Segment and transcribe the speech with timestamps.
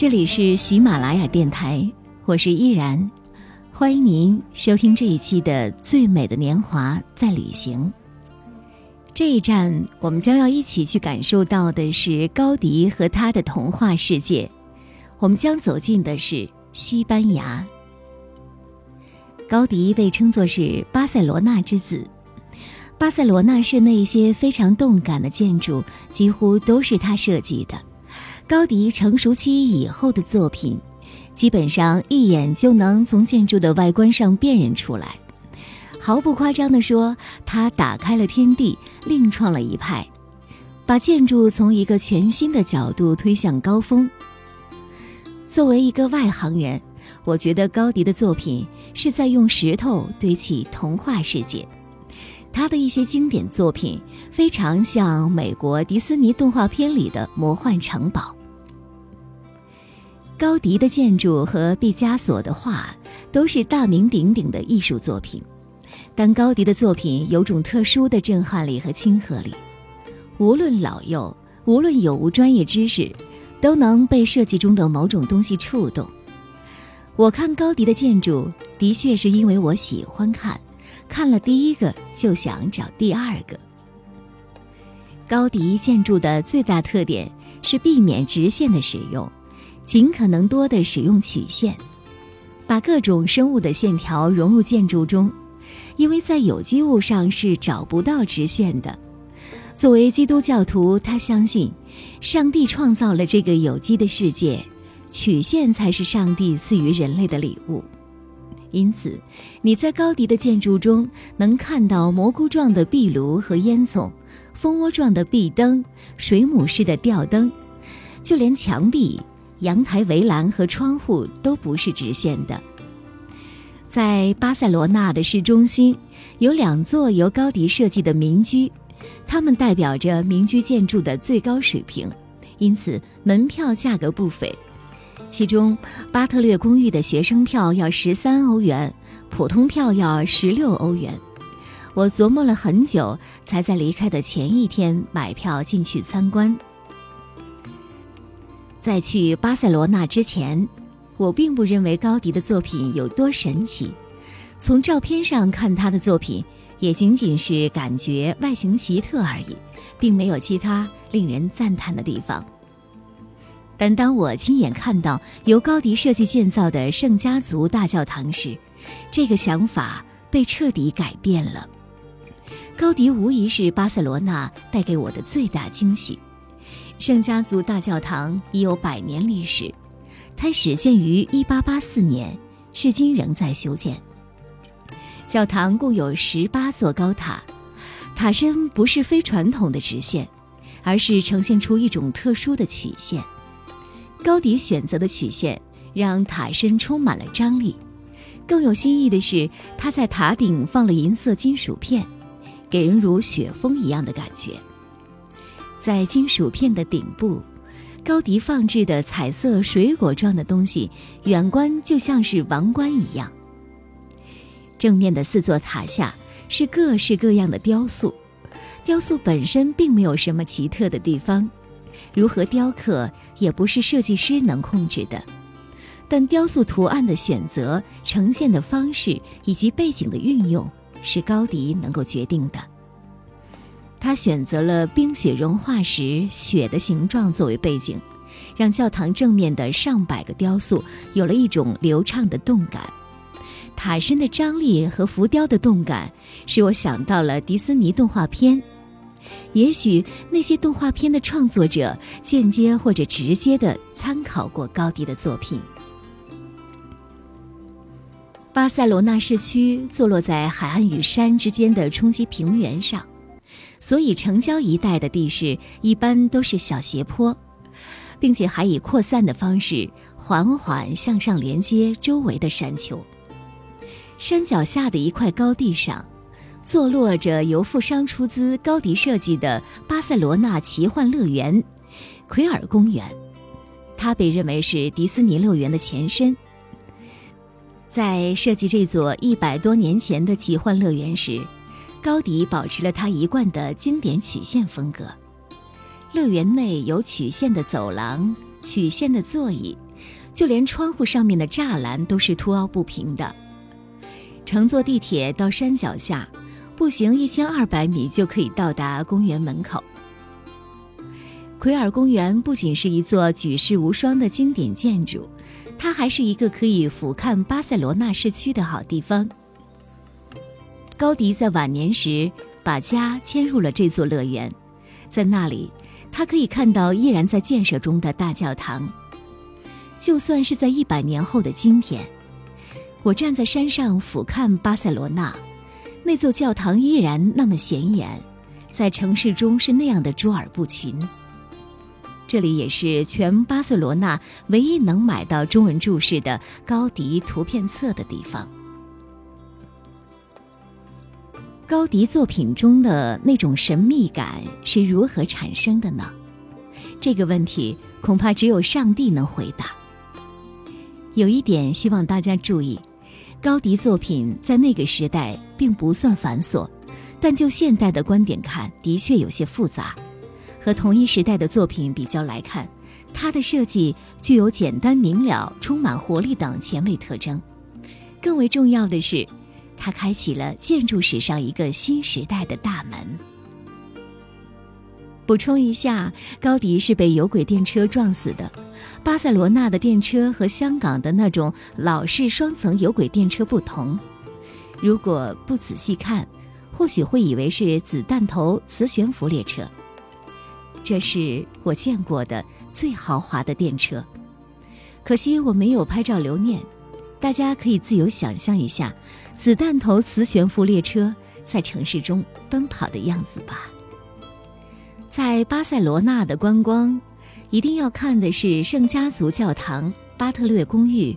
[0.00, 1.86] 这里是喜马拉雅电台，
[2.24, 3.10] 我是依然，
[3.70, 7.84] 欢迎您收听这一期的《最美的年华在旅行》。
[9.12, 14.50] 这一站，我们将要一起去感受到的是高迪和他的童话世界。
[15.18, 17.62] 我们将走进的是西班牙。
[19.50, 22.02] 高迪被称作是巴塞罗那之子。
[22.96, 27.78] 巴塞罗那市内一些非常动感的建筑，几乎都是他设计的。
[28.50, 30.76] 高迪成熟期以后的作品，
[31.36, 35.20] 基本上一眼就能从建筑的外观上辨认出来。
[36.00, 40.04] 毫不夸张地说，他打开了天地，另创了一派，
[40.84, 44.10] 把建筑从一个全新的角度推向高峰。
[45.46, 46.80] 作为一个外行人，
[47.24, 51.64] 我觉得高迪的作品是在用石头堆砌童话世界。
[52.52, 53.96] 他的一些经典作品
[54.32, 58.34] 非常像美国迪士尼动画片里的魔幻城堡。
[60.40, 62.96] 高迪的建筑和毕加索的画
[63.30, 65.42] 都是大名鼎鼎的艺术作品，
[66.14, 69.52] 但高迪的作品有种特殊的震撼力和亲和力，
[70.38, 73.14] 无论老幼，无论有无专业知识，
[73.60, 76.08] 都能被设计中的某种东西触动。
[77.16, 80.58] 我看高迪的建筑，的确是因为我喜欢看，
[81.06, 83.60] 看了第一个就想找第二个。
[85.28, 87.30] 高迪建筑的最大特点
[87.60, 89.30] 是避免直线的使用。
[89.90, 91.76] 尽可能多的使用曲线，
[92.64, 95.28] 把各种生物的线条融入建筑中，
[95.96, 98.96] 因为在有机物上是找不到直线的。
[99.74, 101.72] 作为基督教徒，他相信，
[102.20, 104.64] 上帝创造了这个有机的世界，
[105.10, 107.82] 曲线才是上帝赐予人类的礼物。
[108.70, 109.18] 因此，
[109.60, 114.08] 你在高迪的建筑中能看到蘑菇状的壁炉和烟囱，
[114.54, 115.84] 蜂窝状的壁灯，
[116.16, 117.50] 水母式的吊灯，
[118.22, 119.20] 就连墙壁。
[119.60, 122.60] 阳台围栏和窗户都不是直线的。
[123.88, 125.96] 在巴塞罗那的市中心，
[126.38, 128.70] 有两座由高迪设计的民居，
[129.26, 132.08] 它们代表着民居建筑的最高水平，
[132.58, 134.54] 因此门票价格不菲。
[135.28, 135.76] 其中，
[136.12, 138.92] 巴特略公寓的学生票要十三欧元，
[139.28, 141.12] 普通票要十六欧元。
[141.94, 146.56] 我琢磨了很久，才在离开的前一天买票进去参观。
[148.80, 150.66] 在去巴塞罗那之前，
[151.18, 153.92] 我并不认为高迪的作品有多神奇。
[154.56, 156.42] 从照片上看，他的作品
[156.78, 159.54] 也仅仅是感觉外形奇特而已，
[159.98, 162.42] 并没有其他令人赞叹的地方。
[163.76, 168.56] 但当我亲眼看到由高迪设计建造的圣家族大教堂时，
[169.12, 171.68] 这个想法被彻底改变了。
[172.78, 176.18] 高迪无疑是巴塞罗那带给我的最大惊喜。
[177.00, 179.72] 圣家族大教堂已有百年历史，
[180.36, 182.38] 它始建于1884年，
[182.74, 183.98] 至今仍在修建。
[185.26, 187.42] 教堂共有十八座高塔，
[188.14, 190.28] 塔身不是非传统的直线，
[190.82, 193.22] 而是呈现出一种特殊的曲线。
[194.22, 195.58] 高迪选择的曲线
[195.94, 197.74] 让塔身充满了张力。
[198.46, 202.04] 更有新意的是，他在塔顶放了银色金属片，
[202.68, 204.52] 给人如雪峰一样的感觉。
[205.80, 207.40] 在金属片的顶部，
[208.04, 210.90] 高迪放置的彩色水果状的东西，
[211.24, 213.32] 远观就像是王冠一样。
[214.78, 216.14] 正面的四座塔下
[216.48, 218.14] 是各式各样的雕塑，
[218.84, 221.48] 雕塑本身并没有什么奇特的地方，
[222.14, 225.22] 如何雕刻也不是设计师能控制的，
[226.08, 230.70] 但雕塑图案的选择、呈现的方式以及背景的运用，
[231.02, 232.60] 是高迪能够决定的。
[234.00, 238.00] 他选择了冰雪融化时雪的形状作为背景，
[238.56, 240.82] 让教堂正面的上百个雕塑
[241.12, 242.82] 有了一种流畅的动感。
[243.76, 246.10] 塔身的张力和浮雕的动感，
[246.46, 248.62] 使我想到了迪斯尼动画片。
[249.52, 255.60] 也许那些动画片的创作者间接或者直接的参考过高迪的作品。
[258.52, 263.02] 巴塞罗那市区坐落在海岸与山之间的冲积平原上。
[263.80, 267.34] 所以，城郊一带的地势一般都是小斜坡，
[268.20, 273.02] 并且还以扩散的方式缓缓向上连接周围的山丘。
[274.18, 276.04] 山脚下的一块高地上，
[276.62, 281.64] 坐落着由富商出资、高迪设计的巴塞罗那奇幻乐园——
[282.28, 283.02] 奎尔公园。
[283.96, 286.36] 它被认为是迪斯尼乐园的前身。
[287.88, 291.40] 在设计这座一百多年前的奇幻乐园时，
[292.02, 295.04] 高迪保持了他一贯的经典曲线风格。
[296.12, 299.76] 乐园内有曲线的走廊、曲线的座椅，
[300.32, 303.34] 就连窗户上面的栅栏都是凸凹不平的。
[304.44, 306.28] 乘坐地铁到山脚下，
[306.74, 309.82] 步行一千二百米就可以到达公园门口。
[311.58, 315.28] 奎尔公园不仅是一座举世无双的经典建筑，
[315.78, 319.28] 它还是一个可以俯瞰巴塞罗那市区的好地方。
[321.00, 322.30] 高迪在晚年时
[322.62, 324.52] 把家迁入了这座乐园，
[325.08, 325.72] 在那里，
[326.12, 328.86] 他可以看到依然在建设中的大教堂。
[329.98, 332.06] 就算是在一百年后的今天，
[333.02, 335.34] 我站在山上俯瞰巴塞罗那，
[336.04, 338.06] 那座教堂依然那么显眼，
[338.70, 340.94] 在城市中是那样的卓尔不群。
[342.28, 348.46] 这里也是全巴塞罗那唯一能买到中文注释的高迪图片册的地方。
[351.70, 356.04] 高迪作品中的那种神秘感是如何产生的呢？
[357.00, 359.66] 这个问题恐怕只有上帝能回答。
[361.14, 362.76] 有一点希望大家注意，
[363.40, 366.68] 高迪作品在那个时代并不算繁琐，
[367.20, 369.94] 但就现代的观点看，的确有些复杂。
[370.60, 372.68] 和同一时代的作品比较来看，
[373.14, 377.40] 它的设计具有简单明了、充满活力等前卫特征。
[378.20, 379.24] 更为重要的是，
[379.80, 383.18] 它开启了建筑史上一个新时代的大门。
[385.26, 388.50] 补充一下，高迪是被有轨电车撞死的。
[389.02, 393.98] 巴塞罗那的电车和香港的那种老式双层有轨电车不同，
[394.82, 396.26] 如果不仔细看，
[396.70, 399.62] 或许会以为是子弹头磁悬浮列车。
[400.84, 404.04] 这是我见过的最豪华的电车，
[405.04, 406.60] 可惜我没有拍照留念。
[407.20, 408.92] 大家可以自由想象一下，
[409.36, 413.66] 子弹头磁悬浮列车在城市中奔跑的样子吧。
[415.08, 417.00] 在巴塞罗那的观光，
[417.50, 421.16] 一定要看的是圣家族教堂、巴特略公寓、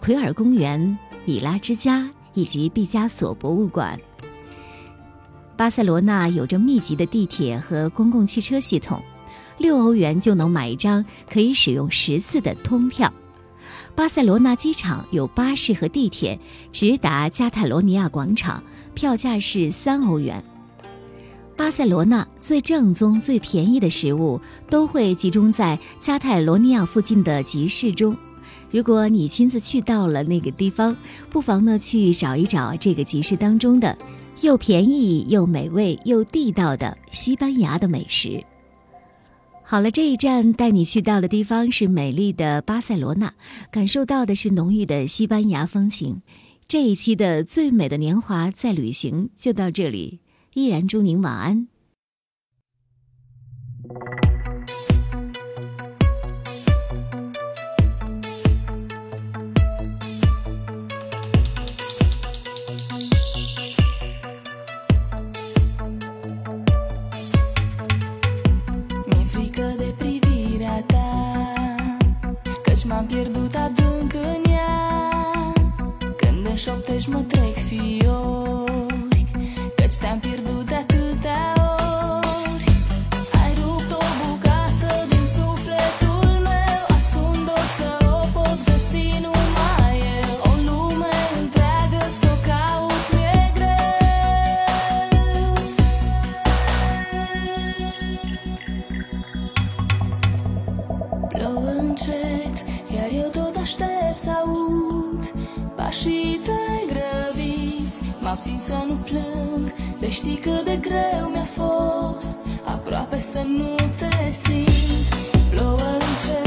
[0.00, 4.00] 奎尔公园、米拉之家以及毕加索博物馆。
[5.56, 9.02] 巴塞罗那有着密集的地铁和公共汽车系统。
[9.56, 13.12] 六欧元就能买一张可以使用十次的通票。
[13.94, 16.38] 巴塞罗那机场有巴士和地铁
[16.72, 18.62] 直达加泰罗尼亚广场，
[18.94, 20.42] 票价是三欧元。
[21.56, 28.16] 巴塞罗那最正宗、最便宜的食物都会集中在加泰罗尼亚附近的集市中。
[28.70, 30.96] 如果你亲自去到了那个地方，
[31.30, 33.96] 不妨呢去找一找这个集市当中的
[34.40, 38.44] 又便宜又美味又地道的西班牙的美食。
[39.66, 43.32] 好了，这一站带你去到的地方是美丽的巴塞罗那，
[43.70, 46.20] 感受到的是浓郁的西班牙风情。
[46.68, 50.20] 这一期的最美的年华在旅行就到这里，
[50.52, 51.66] 依然祝您晚安。
[77.94, 79.26] ochii ori
[79.76, 80.18] Căci te-am
[81.20, 82.68] de ori.
[83.42, 89.06] Ai rupt o bucată din sufletul meu Ascund-o să o pot găsi
[90.50, 95.52] O lume întreagă să caut mi-e greu.
[101.28, 102.56] Plouă încet,
[102.94, 105.32] iar eu tot aștept să aud
[105.76, 106.83] Pașii tăi
[108.24, 112.38] grăbiți M-au țin să nu plâng De știi cât de greu mi-a fost.
[112.64, 115.14] Aproape să nu te simt.
[115.50, 116.43] Plouă în cer